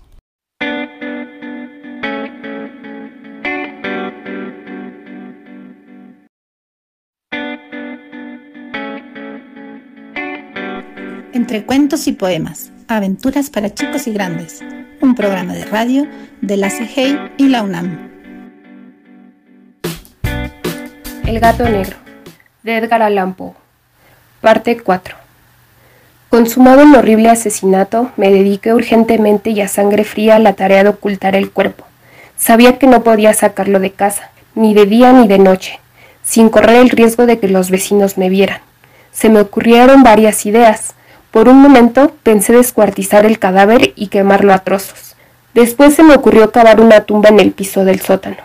Entre 11.39 11.63
cuentos 11.63 12.05
y 12.07 12.11
poemas, 12.11 12.69
aventuras 12.89 13.49
para 13.49 13.73
chicos 13.73 14.07
y 14.07 14.11
grandes, 14.11 14.59
un 14.99 15.15
programa 15.15 15.53
de 15.53 15.63
radio 15.63 16.05
de 16.41 16.57
la 16.57 16.67
CGI 16.67 17.17
y 17.37 17.47
la 17.47 17.63
UNAM. 17.63 18.09
El 21.25 21.39
gato 21.39 21.63
negro 21.63 21.95
de 22.63 22.75
Edgar 22.75 23.01
Allan 23.03 23.35
Poe. 23.35 23.53
Parte 24.41 24.81
4. 24.81 25.15
Consumado 26.27 26.81
el 26.81 26.93
horrible 26.93 27.29
asesinato, 27.29 28.11
me 28.17 28.31
dediqué 28.31 28.73
urgentemente 28.73 29.51
y 29.51 29.61
a 29.61 29.69
sangre 29.69 30.03
fría 30.03 30.35
a 30.35 30.39
la 30.39 30.55
tarea 30.55 30.83
de 30.83 30.89
ocultar 30.89 31.37
el 31.37 31.51
cuerpo. 31.51 31.85
Sabía 32.35 32.77
que 32.77 32.87
no 32.87 33.01
podía 33.01 33.33
sacarlo 33.33 33.79
de 33.79 33.93
casa, 33.93 34.29
ni 34.55 34.73
de 34.73 34.85
día 34.85 35.13
ni 35.13 35.29
de 35.29 35.39
noche, 35.39 35.79
sin 36.21 36.49
correr 36.49 36.75
el 36.81 36.89
riesgo 36.89 37.25
de 37.25 37.39
que 37.39 37.47
los 37.47 37.71
vecinos 37.71 38.17
me 38.17 38.27
vieran. 38.27 38.59
Se 39.13 39.29
me 39.29 39.39
ocurrieron 39.39 40.03
varias 40.03 40.45
ideas. 40.45 40.95
Por 41.31 41.47
un 41.47 41.61
momento 41.61 42.11
pensé 42.23 42.53
descuartizar 42.53 43.25
el 43.25 43.37
cadáver 43.37 43.93
y 43.95 44.07
quemarlo 44.07 44.51
a 44.51 44.59
trozos. 44.59 45.15
Después 45.53 45.93
se 45.93 46.03
me 46.03 46.15
ocurrió 46.15 46.51
cavar 46.51 46.81
una 46.81 47.01
tumba 47.01 47.29
en 47.29 47.39
el 47.39 47.51
piso 47.51 47.85
del 47.85 47.99
sótano. 47.99 48.37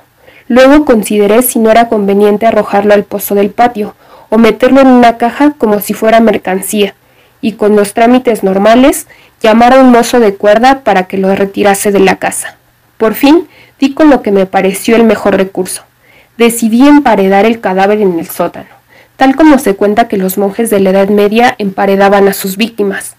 Luego 0.49 0.85
consideré 0.85 1.43
si 1.43 1.59
no 1.59 1.71
era 1.71 1.89
conveniente 1.89 2.47
arrojarlo 2.47 2.93
al 2.93 3.05
pozo 3.05 3.35
del 3.35 3.51
patio, 3.51 3.95
o 4.29 4.37
meterlo 4.37 4.81
en 4.81 4.89
una 4.89 5.17
caja 5.17 5.55
como 5.57 5.81
si 5.81 5.95
fuera 5.95 6.21
mercancía, 6.21 6.95
y 7.41 7.53
con 7.53 7.77
los 7.77 7.95
trámites 7.95 8.43
normales 8.43 9.07
llamar 9.41 9.75
a 9.75 9.81
un 9.81 9.91
mozo 9.91 10.21
de 10.21 10.35
cuerda 10.35 10.81
para 10.81 11.05
que 11.05 11.19
lo 11.19 11.35
retirase 11.35 11.93
de 11.93 12.01
la 12.01 12.17
casa. 12.17 12.57
Por 12.99 13.15
fin 13.15 13.49
di 13.79 13.95
con 13.95 14.11
lo 14.11 14.23
que 14.23 14.31
me 14.31 14.47
pareció 14.47 14.97
el 14.97 15.05
mejor 15.05 15.37
recurso. 15.37 15.83
Decidí 16.37 16.87
emparedar 16.87 17.47
el 17.47 17.61
cadáver 17.61 18.01
en 18.01 18.19
el 18.19 18.29
sótano, 18.29 18.74
tal 19.17 19.37
como 19.37 19.59
se 19.59 19.75
cuenta 19.75 20.09
que 20.09 20.17
los 20.17 20.39
monjes 20.39 20.71
de 20.71 20.81
la 20.81 20.91
Edad 20.91 21.09
Media 21.09 21.55
emparedaban 21.59 22.29
a 22.29 22.33
sus 22.33 22.57
víctimas. 22.57 23.17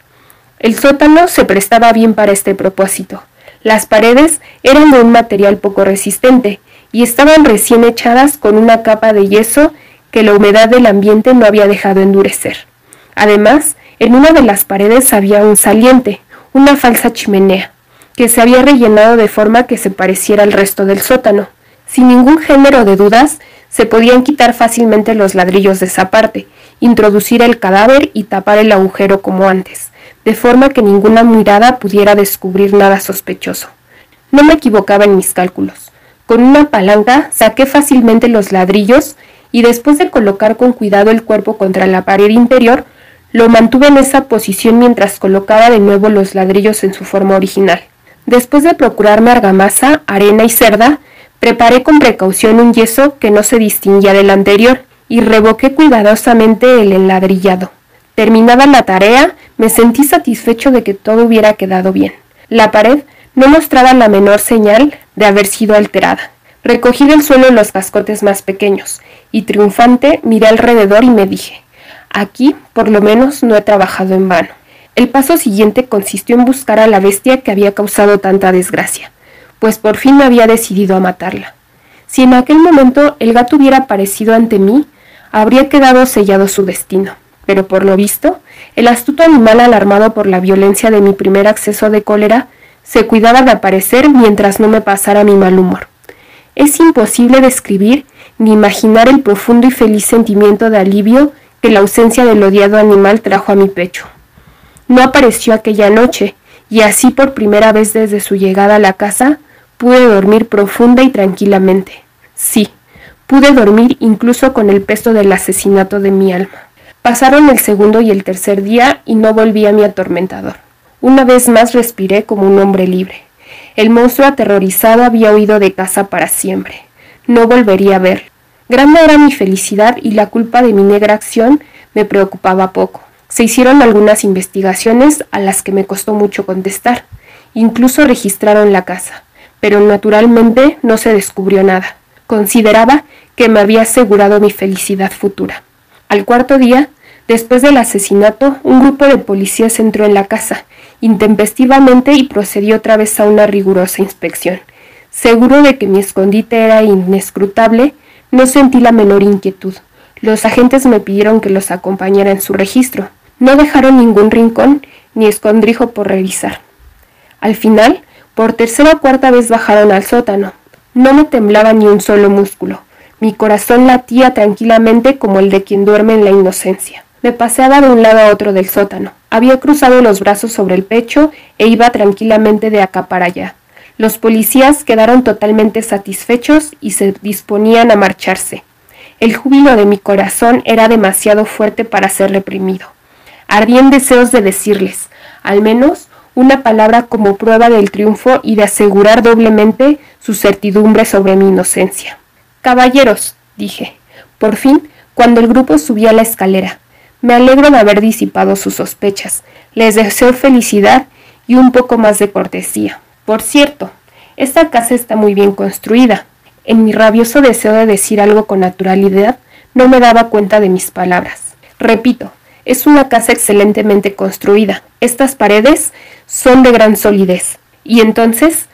El 0.59 0.75
sótano 0.75 1.27
se 1.27 1.45
prestaba 1.45 1.91
bien 1.93 2.13
para 2.13 2.31
este 2.31 2.55
propósito. 2.55 3.23
Las 3.63 3.85
paredes 3.85 4.41
eran 4.63 4.91
de 4.91 5.01
un 5.01 5.11
material 5.11 5.57
poco 5.57 5.85
resistente 5.85 6.59
y 6.91 7.03
estaban 7.03 7.45
recién 7.45 7.83
echadas 7.83 8.37
con 8.37 8.57
una 8.57 8.83
capa 8.83 9.11
de 9.11 9.27
yeso 9.27 9.73
que 10.11 10.23
la 10.23 10.33
humedad 10.33 10.69
del 10.69 10.85
ambiente 10.85 11.33
no 11.33 11.45
había 11.45 11.67
dejado 11.67 12.01
endurecer. 12.01 12.67
Además, 13.15 13.75
en 13.99 14.15
una 14.15 14.31
de 14.31 14.41
las 14.41 14.65
paredes 14.65 15.13
había 15.13 15.43
un 15.43 15.57
saliente, 15.57 16.21
una 16.53 16.75
falsa 16.75 17.11
chimenea, 17.11 17.71
que 18.15 18.29
se 18.29 18.41
había 18.41 18.61
rellenado 18.61 19.17
de 19.17 19.27
forma 19.27 19.67
que 19.67 19.77
se 19.77 19.89
pareciera 19.89 20.43
al 20.43 20.51
resto 20.51 20.85
del 20.85 21.01
sótano. 21.01 21.49
Sin 21.95 22.09
ningún 22.09 22.39
género 22.39 22.83
de 22.83 22.97
dudas, 22.97 23.39
se 23.69 23.85
podían 23.85 24.23
quitar 24.23 24.53
fácilmente 24.53 25.15
los 25.15 25.33
ladrillos 25.33 25.79
de 25.79 25.85
esa 25.85 26.09
parte, 26.09 26.45
introducir 26.81 27.41
el 27.41 27.57
cadáver 27.57 28.11
y 28.11 28.23
tapar 28.23 28.57
el 28.57 28.73
agujero 28.73 29.21
como 29.21 29.47
antes, 29.47 29.91
de 30.25 30.35
forma 30.35 30.67
que 30.67 30.81
ninguna 30.81 31.23
mirada 31.23 31.79
pudiera 31.79 32.13
descubrir 32.13 32.73
nada 32.73 32.99
sospechoso. 32.99 33.69
No 34.29 34.43
me 34.43 34.55
equivocaba 34.55 35.05
en 35.05 35.15
mis 35.15 35.33
cálculos. 35.33 35.93
Con 36.25 36.43
una 36.43 36.69
palanca 36.69 37.29
saqué 37.31 37.65
fácilmente 37.65 38.27
los 38.27 38.51
ladrillos 38.51 39.15
y 39.53 39.61
después 39.61 39.97
de 39.97 40.09
colocar 40.09 40.57
con 40.57 40.73
cuidado 40.73 41.11
el 41.11 41.23
cuerpo 41.23 41.57
contra 41.57 41.87
la 41.87 42.03
pared 42.03 42.27
interior, 42.27 42.83
lo 43.31 43.47
mantuve 43.47 43.87
en 43.87 43.95
esa 43.95 44.25
posición 44.25 44.79
mientras 44.79 45.17
colocaba 45.17 45.69
de 45.69 45.79
nuevo 45.79 46.09
los 46.09 46.35
ladrillos 46.35 46.83
en 46.83 46.93
su 46.93 47.05
forma 47.05 47.37
original. 47.37 47.83
Después 48.25 48.63
de 48.63 48.73
procurarme 48.73 49.31
argamasa, 49.31 50.01
arena 50.07 50.43
y 50.43 50.49
cerda, 50.49 50.99
preparé 51.45 51.83
con 51.83 51.99
precaución 51.99 52.59
un 52.59 52.73
yeso 52.73 53.19
que 53.19 53.29
no 53.29 53.43
se 53.43 53.59
distinguía 53.59 54.13
del 54.13 54.31
anterior 54.31 54.83
y 55.07 55.21
revoqué 55.21 55.75
cuidadosamente 55.75 56.81
el 56.81 56.91
enladrillado. 56.91 57.71
Terminada 58.15 58.65
la 58.65 58.81
tarea, 58.81 59.35
me 59.57 59.69
sentí 59.69 60.05
satisfecho 60.05 60.71
de 60.71 60.81
que 60.81 60.95
todo 60.95 61.23
hubiera 61.23 61.53
quedado 61.53 61.93
bien. 61.93 62.13
La 62.49 62.71
pared 62.71 63.03
no 63.35 63.47
mostraba 63.47 63.93
la 63.93 64.07
menor 64.07 64.39
señal 64.39 64.97
de 65.15 65.25
haber 65.27 65.45
sido 65.45 65.75
alterada. 65.75 66.31
Recogí 66.63 67.05
del 67.05 67.21
suelo 67.21 67.51
los 67.51 67.71
cascotes 67.71 68.23
más 68.23 68.41
pequeños 68.41 69.01
y 69.31 69.43
triunfante 69.43 70.21
miré 70.23 70.47
alrededor 70.47 71.03
y 71.03 71.11
me 71.11 71.27
dije, 71.27 71.61
aquí 72.09 72.55
por 72.73 72.89
lo 72.89 73.01
menos 73.01 73.43
no 73.43 73.55
he 73.55 73.61
trabajado 73.61 74.15
en 74.15 74.27
vano. 74.27 74.49
El 74.95 75.09
paso 75.09 75.37
siguiente 75.37 75.85
consistió 75.85 76.37
en 76.37 76.45
buscar 76.45 76.79
a 76.79 76.87
la 76.87 76.99
bestia 76.99 77.41
que 77.41 77.51
había 77.51 77.75
causado 77.75 78.17
tanta 78.17 78.51
desgracia, 78.51 79.11
pues 79.65 79.79
por 79.79 79.97
fin 79.97 80.15
me 80.15 80.23
había 80.23 80.45
decidido 80.45 80.95
a 80.95 80.99
matarla. 80.99 81.55
Si 82.05 82.21
en 82.21 82.35
aquel 82.35 82.59
momento 82.59 83.15
el 83.17 83.33
gato 83.33 83.55
hubiera 83.55 83.77
aparecido 83.77 84.35
ante 84.35 84.59
mí, 84.59 84.85
habría 85.31 85.69
quedado 85.69 86.05
sellado 86.05 86.47
su 86.47 86.65
destino. 86.65 87.13
Pero 87.47 87.67
por 87.67 87.83
lo 87.83 87.95
visto, 87.95 88.37
el 88.75 88.87
astuto 88.87 89.23
animal 89.23 89.59
alarmado 89.59 90.13
por 90.13 90.27
la 90.27 90.39
violencia 90.39 90.91
de 90.91 91.01
mi 91.01 91.13
primer 91.13 91.47
acceso 91.47 91.89
de 91.89 92.03
cólera, 92.03 92.45
se 92.83 93.07
cuidaba 93.07 93.41
de 93.41 93.49
aparecer 93.49 94.07
mientras 94.07 94.59
no 94.59 94.67
me 94.67 94.81
pasara 94.81 95.23
mi 95.23 95.33
mal 95.33 95.57
humor. 95.57 95.87
Es 96.53 96.79
imposible 96.79 97.41
describir 97.41 98.05
ni 98.37 98.53
imaginar 98.53 99.07
el 99.07 99.21
profundo 99.21 99.65
y 99.65 99.71
feliz 99.71 100.05
sentimiento 100.05 100.69
de 100.69 100.77
alivio 100.77 101.31
que 101.59 101.71
la 101.71 101.79
ausencia 101.79 102.23
del 102.23 102.43
odiado 102.43 102.77
animal 102.77 103.21
trajo 103.21 103.51
a 103.51 103.55
mi 103.55 103.67
pecho. 103.67 104.05
No 104.87 105.01
apareció 105.01 105.55
aquella 105.55 105.89
noche, 105.89 106.35
y 106.69 106.81
así 106.81 107.09
por 107.09 107.33
primera 107.33 107.71
vez 107.71 107.93
desde 107.93 108.19
su 108.19 108.35
llegada 108.35 108.75
a 108.75 108.79
la 108.79 108.93
casa 108.93 109.39
pude 109.77 110.05
dormir 110.05 110.47
profunda 110.47 111.03
y 111.03 111.09
tranquilamente. 111.09 112.03
Sí, 112.35 112.69
pude 113.27 113.51
dormir 113.51 113.97
incluso 113.99 114.53
con 114.53 114.69
el 114.69 114.81
peso 114.81 115.13
del 115.13 115.31
asesinato 115.31 115.99
de 115.99 116.11
mi 116.11 116.33
alma. 116.33 116.69
Pasaron 117.01 117.49
el 117.49 117.59
segundo 117.59 118.01
y 118.01 118.11
el 118.11 118.23
tercer 118.23 118.63
día 118.63 119.01
y 119.05 119.15
no 119.15 119.33
volví 119.33 119.65
a 119.65 119.71
mi 119.71 119.83
atormentador. 119.83 120.55
Una 121.01 121.23
vez 121.23 121.47
más 121.49 121.73
respiré 121.73 122.23
como 122.23 122.47
un 122.47 122.57
hombre 122.59 122.87
libre. 122.87 123.23
El 123.75 123.89
monstruo 123.89 124.27
aterrorizado 124.27 125.03
había 125.03 125.33
huido 125.33 125.59
de 125.59 125.73
casa 125.73 126.07
para 126.07 126.27
siempre. 126.27 126.81
No 127.27 127.47
volvería 127.47 127.97
a 127.97 127.99
verlo. 127.99 128.29
Grande 128.69 129.01
era 129.03 129.17
mi 129.17 129.31
felicidad 129.31 129.97
y 130.01 130.11
la 130.11 130.27
culpa 130.27 130.63
de 130.63 130.73
mi 130.73 130.81
negra 130.81 131.13
acción 131.13 131.61
me 131.93 132.05
preocupaba 132.05 132.71
poco. 132.71 133.01
Se 133.29 133.43
hicieron 133.43 133.81
algunas 133.81 134.23
investigaciones 134.23 135.25
a 135.29 135.39
las 135.39 135.61
que 135.61 135.71
me 135.71 135.85
costó 135.85 136.13
mucho 136.13 136.45
contestar. 136.45 137.05
Incluso 137.53 138.05
registraron 138.05 138.73
la 138.73 138.83
casa, 138.85 139.24
pero 139.65 139.79
naturalmente 139.79 140.77
no 140.83 140.95
se 140.95 141.11
descubrió 141.11 141.63
nada. 141.63 141.95
Consideraba 142.27 143.03
que 143.35 143.49
me 143.49 143.59
había 143.59 143.81
asegurado 143.81 144.39
mi 144.39 144.51
felicidad 144.51 145.11
futura. 145.11 145.63
Al 146.07 146.23
cuarto 146.23 146.59
día, 146.59 146.89
después 147.27 147.63
del 147.63 147.77
asesinato, 147.77 148.57
un 148.61 148.83
grupo 148.83 149.07
de 149.07 149.17
policías 149.17 149.79
entró 149.79 150.05
en 150.05 150.13
la 150.13 150.25
casa, 150.25 150.65
intempestivamente 151.01 152.13
y 152.13 152.27
procedió 152.27 152.75
otra 152.75 152.95
vez 152.95 153.19
a 153.19 153.23
una 153.23 153.47
rigurosa 153.47 154.03
inspección. 154.03 154.59
Seguro 155.09 155.63
de 155.63 155.79
que 155.79 155.87
mi 155.87 155.97
escondite 155.97 156.57
era 156.57 156.83
inescrutable, 156.83 157.95
no 158.29 158.45
sentí 158.45 158.79
la 158.79 158.91
menor 158.91 159.23
inquietud. 159.23 159.73
Los 160.21 160.45
agentes 160.45 160.85
me 160.85 160.99
pidieron 160.99 161.41
que 161.41 161.49
los 161.49 161.71
acompañara 161.71 162.29
en 162.29 162.41
su 162.41 162.53
registro. 162.53 163.09
No 163.39 163.55
dejaron 163.55 163.97
ningún 163.97 164.29
rincón 164.29 164.85
ni 165.15 165.25
escondrijo 165.25 165.89
por 165.89 166.07
revisar. 166.07 166.61
Al 167.41 167.55
final, 167.55 168.03
por 168.35 168.53
tercera 168.53 168.91
o 168.91 168.99
cuarta 168.99 169.31
vez 169.31 169.49
bajaron 169.49 169.91
al 169.91 170.03
sótano. 170.03 170.51
No 170.93 171.13
me 171.13 171.23
temblaba 171.23 171.73
ni 171.73 171.87
un 171.87 172.01
solo 172.01 172.29
músculo. 172.29 172.81
Mi 173.19 173.33
corazón 173.33 173.87
latía 173.87 174.33
tranquilamente 174.33 175.17
como 175.17 175.39
el 175.39 175.49
de 175.49 175.63
quien 175.63 175.85
duerme 175.85 176.13
en 176.13 176.25
la 176.25 176.31
inocencia. 176.31 177.05
Me 177.21 177.31
paseaba 177.31 177.81
de 177.81 177.89
un 177.89 178.03
lado 178.03 178.19
a 178.19 178.31
otro 178.31 178.53
del 178.53 178.69
sótano. 178.69 179.11
Había 179.29 179.59
cruzado 179.59 180.01
los 180.01 180.19
brazos 180.19 180.51
sobre 180.51 180.75
el 180.75 180.83
pecho 180.83 181.31
e 181.57 181.67
iba 181.67 181.89
tranquilamente 181.89 182.69
de 182.69 182.81
acá 182.81 183.07
para 183.07 183.25
allá. 183.25 183.55
Los 183.97 184.17
policías 184.17 184.83
quedaron 184.83 185.23
totalmente 185.23 185.81
satisfechos 185.81 186.73
y 186.81 186.91
se 186.91 187.15
disponían 187.21 187.89
a 187.89 187.95
marcharse. 187.95 188.63
El 189.21 189.33
júbilo 189.33 189.77
de 189.77 189.85
mi 189.85 189.97
corazón 189.97 190.61
era 190.65 190.89
demasiado 190.89 191.45
fuerte 191.45 191.85
para 191.85 192.09
ser 192.09 192.31
reprimido. 192.31 192.87
Ardían 193.47 193.89
deseos 193.89 194.31
de 194.31 194.41
decirles, 194.41 195.07
al 195.41 195.61
menos, 195.61 196.09
una 196.35 196.61
palabra 196.63 197.03
como 197.03 197.37
prueba 197.37 197.69
del 197.69 197.89
triunfo 197.91 198.41
y 198.43 198.55
de 198.55 198.63
asegurar 198.63 199.23
doblemente 199.23 199.99
su 200.19 200.33
certidumbre 200.33 201.05
sobre 201.05 201.35
mi 201.35 201.47
inocencia. 201.47 202.17
Caballeros, 202.61 203.35
dije, 203.57 203.95
por 204.37 204.57
fin, 204.57 204.89
cuando 205.13 205.39
el 205.39 205.47
grupo 205.47 205.77
subía 205.77 206.11
la 206.11 206.21
escalera, 206.21 206.79
me 207.21 207.33
alegro 207.33 207.71
de 207.71 207.77
haber 207.77 208.01
disipado 208.01 208.55
sus 208.55 208.75
sospechas. 208.75 209.43
Les 209.73 209.95
deseo 209.95 210.33
felicidad 210.33 211.07
y 211.47 211.55
un 211.55 211.71
poco 211.71 211.97
más 211.97 212.19
de 212.19 212.29
cortesía. 212.31 212.99
Por 213.25 213.41
cierto, 213.41 213.89
esta 214.37 214.69
casa 214.69 214.93
está 214.93 215.15
muy 215.15 215.33
bien 215.33 215.53
construida. 215.53 216.25
En 216.65 216.83
mi 216.83 216.91
rabioso 216.91 217.41
deseo 217.41 217.73
de 217.73 217.85
decir 217.85 218.19
algo 218.19 218.45
con 218.45 218.59
naturalidad, 218.59 219.37
no 219.73 219.87
me 219.87 219.99
daba 219.99 220.29
cuenta 220.29 220.59
de 220.59 220.69
mis 220.69 220.91
palabras. 220.91 221.41
Repito, 221.79 222.31
es 222.65 222.87
una 222.87 223.09
casa 223.09 223.31
excelentemente 223.31 224.15
construida. 224.15 224.83
Estas 224.99 225.35
paredes 225.35 225.93
son 226.25 226.63
de 226.63 226.71
gran 226.71 226.97
solidez. 226.97 227.57
Y 227.83 228.01
entonces, 228.01 228.65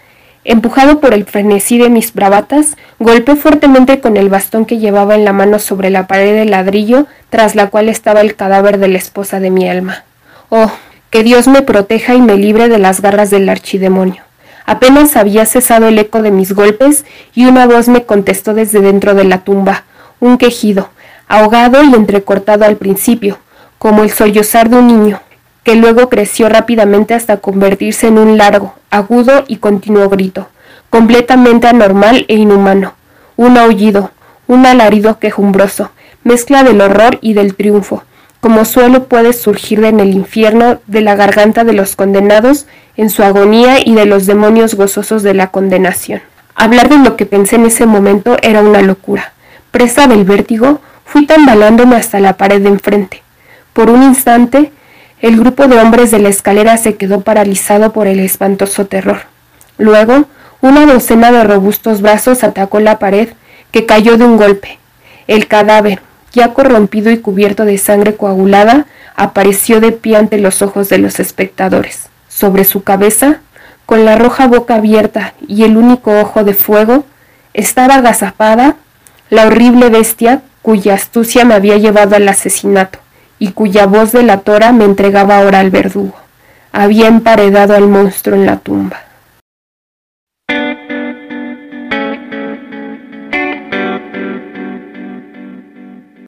empujado 0.44 1.00
por 1.00 1.14
el 1.14 1.26
frenesí 1.26 1.78
de 1.78 1.90
mis 1.90 2.14
bravatas, 2.14 2.78
golpeé 3.00 3.36
fuertemente 3.36 4.00
con 4.00 4.18
el 4.18 4.30
bastón 4.30 4.66
que 4.66 4.80
llevaba 4.80 5.16
en 5.16 5.26
la 5.26 5.34
mano 5.34 5.60
sobre 5.60 5.90
la 5.90 6.08
pared 6.08 6.34
de 6.34 6.46
ladrillo 6.46 7.08
tras 7.30 7.56
la 7.56 7.70
cual 7.70 7.90
estaba 7.90 8.22
el 8.22 8.36
cadáver 8.36 8.78
de 8.78 8.88
la 8.88 8.98
esposa 8.98 9.40
de 9.40 9.52
mi 9.52 9.70
alma. 9.70 10.04
Oh, 10.50 10.72
que 11.10 11.24
Dios 11.24 11.48
me 11.48 11.62
proteja 11.62 12.16
y 12.16 12.22
me 12.22 12.38
libre 12.38 12.70
de 12.70 12.80
las 12.80 13.02
garras 13.02 13.30
del 13.30 13.50
archidemonio. 13.50 14.24
Apenas 14.66 15.18
había 15.18 15.46
cesado 15.46 15.88
el 15.88 16.00
eco 16.00 16.22
de 16.22 16.32
mis 16.32 16.54
golpes 16.54 17.06
y 17.34 17.46
una 17.46 17.68
voz 17.68 17.90
me 17.90 18.06
contestó 18.06 18.54
desde 18.54 18.80
dentro 18.80 19.14
de 19.14 19.26
la 19.26 19.40
tumba, 19.40 19.84
un 20.20 20.38
quejido, 20.38 20.90
ahogado 21.28 21.84
y 21.84 21.94
entrecortado 21.94 22.64
al 22.64 22.78
principio, 22.78 23.40
como 23.78 24.04
el 24.04 24.12
sollozar 24.12 24.70
de 24.70 24.78
un 24.78 24.88
niño, 24.88 25.22
que 25.63 25.76
luego 25.76 26.10
creció 26.10 26.50
rápidamente 26.50 27.13
hasta 27.13 27.38
convertirse 27.38 28.08
en 28.08 28.17
un 28.17 28.38
largo, 28.38 28.76
agudo 28.89 29.43
y 29.47 29.58
continuo 29.58 30.10
grito, 30.10 30.47
completamente 30.89 31.67
anormal 31.67 32.26
e 32.28 32.36
inhumano, 32.36 32.93
un 33.38 33.58
aullido, 33.58 34.12
un 34.47 34.65
alarido 34.65 35.19
quejumbroso, 35.19 35.91
mezcla 36.24 36.63
del 36.63 36.82
horror 36.82 37.19
y 37.21 37.34
del 37.34 37.56
triunfo, 37.56 38.04
como 38.39 38.65
suelo 38.65 39.06
puede 39.06 39.34
surgir 39.34 39.84
en 39.84 40.00
el 40.00 40.13
infierno 40.13 40.80
de 40.88 41.02
la 41.02 41.15
garganta 41.15 41.63
de 41.63 41.74
los 41.74 41.95
condenados 41.95 42.65
en 42.97 43.10
su 43.10 43.24
agonía 43.24 43.78
y 43.86 43.93
de 43.93 44.06
los 44.06 44.26
demonios 44.26 44.74
gozosos 44.74 45.21
de 45.21 45.36
la 45.36 45.47
condenación. 45.47 46.21
Hablar 46.56 46.89
de 46.89 46.97
lo 46.97 47.15
que 47.15 47.26
pensé 47.26 47.56
en 47.56 47.67
ese 47.67 47.86
momento 47.86 48.38
era 48.41 48.62
una 48.62 48.82
locura. 48.82 49.34
Presa 49.69 50.08
del 50.08 50.26
vértigo, 50.26 50.82
fui 51.06 51.26
tambalándome 51.26 51.95
hasta 51.95 52.19
la 52.19 52.36
pared 52.38 52.62
de 52.62 52.69
enfrente. 52.69 53.21
Por 53.74 53.89
un 53.89 54.04
instante, 54.04 54.71
el 55.22 55.38
grupo 55.38 55.68
de 55.68 55.80
hombres 55.80 56.10
de 56.10 56.18
la 56.18 56.30
escalera 56.30 56.78
se 56.78 56.96
quedó 56.96 57.22
paralizado 57.22 57.94
por 57.94 58.08
el 58.08 58.20
espantoso 58.20 58.88
terror. 58.88 59.22
Luego, 59.78 60.26
una 60.62 60.88
docena 60.88 61.32
de 61.32 61.44
robustos 61.44 62.02
brazos 62.02 62.44
atacó 62.44 62.80
la 62.80 62.98
pared, 62.98 63.30
que 63.72 63.86
cayó 63.86 64.18
de 64.18 64.26
un 64.26 64.38
golpe. 64.38 64.80
El 65.28 65.48
cadáver, 65.48 66.02
ya 66.34 66.54
corrompido 66.54 67.12
y 67.12 67.20
cubierto 67.20 67.66
de 67.66 67.78
sangre 67.78 68.16
coagulada, 68.16 68.88
apareció 69.16 69.80
de 69.80 69.92
pie 69.92 70.18
ante 70.18 70.40
los 70.40 70.64
ojos 70.64 70.90
de 70.90 70.98
los 70.98 71.20
espectadores. 71.20 72.10
Sobre 72.28 72.64
su 72.64 72.84
cabeza, 72.84 73.42
con 73.86 74.06
la 74.06 74.16
roja 74.16 74.48
boca 74.48 74.76
abierta 74.76 75.36
y 75.48 75.64
el 75.64 75.78
único 75.78 76.20
ojo 76.20 76.44
de 76.44 76.56
fuego, 76.56 77.06
estaba 77.54 77.96
agazapada 77.96 78.76
la 79.30 79.46
horrible 79.46 79.90
bestia 79.90 80.42
cuya 80.64 80.96
astucia 80.96 81.46
me 81.46 81.54
había 81.54 81.78
llevado 81.78 82.16
al 82.16 82.28
asesinato 82.28 83.01
y 83.42 83.54
cuya 83.54 83.88
voz 83.88 84.12
delatora 84.12 84.72
me 84.72 84.86
entregaba 84.86 85.40
ahora 85.40 85.62
al 85.62 85.72
verdugo. 85.72 86.14
Había 86.72 87.08
emparedado 87.08 87.76
al 87.76 87.88
monstruo 87.88 88.36
en 88.36 88.46
la 88.46 88.58
tumba. 88.58 89.02